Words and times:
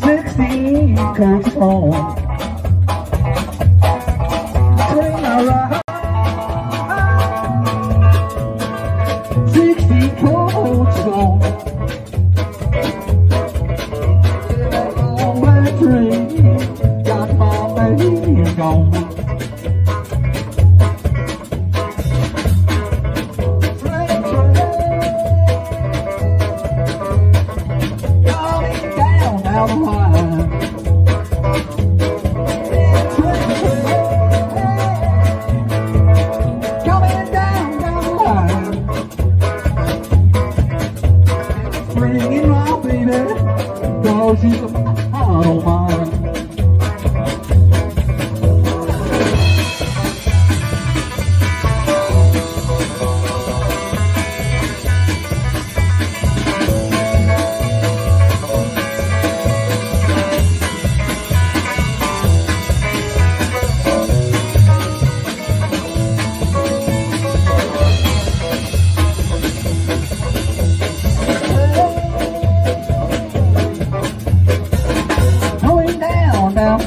Sixteen 0.00 0.96
comes 1.14 1.54
home. 1.54 2.29
bringing 42.00 42.48
my 42.48 42.80
baby. 42.80 43.12
Cause 44.02 44.40
she's 44.40 44.56
a 44.56 44.68
don't 45.42 45.64
mind. 45.64 45.79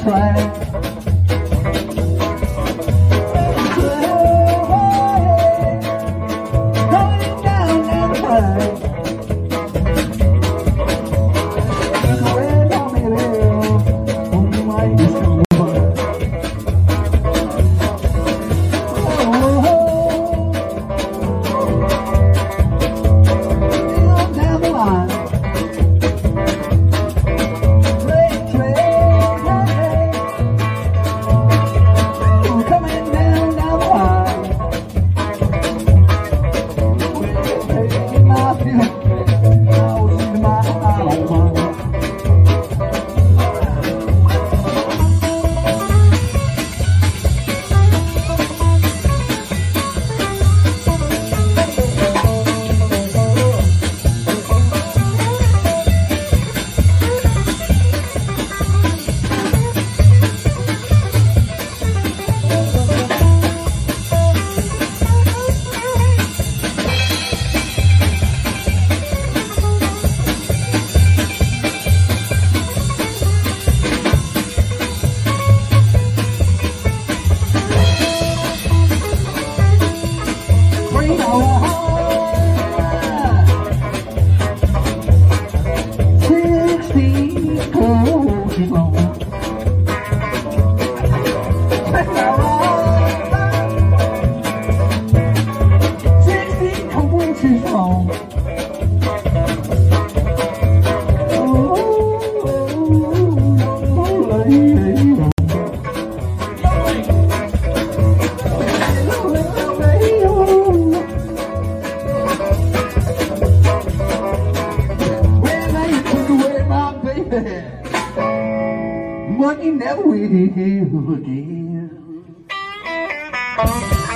friends 0.02 0.73
Money 119.44 119.72
never 119.72 120.02
will 120.04 121.14
again. 121.16 121.73
Música 123.56 124.13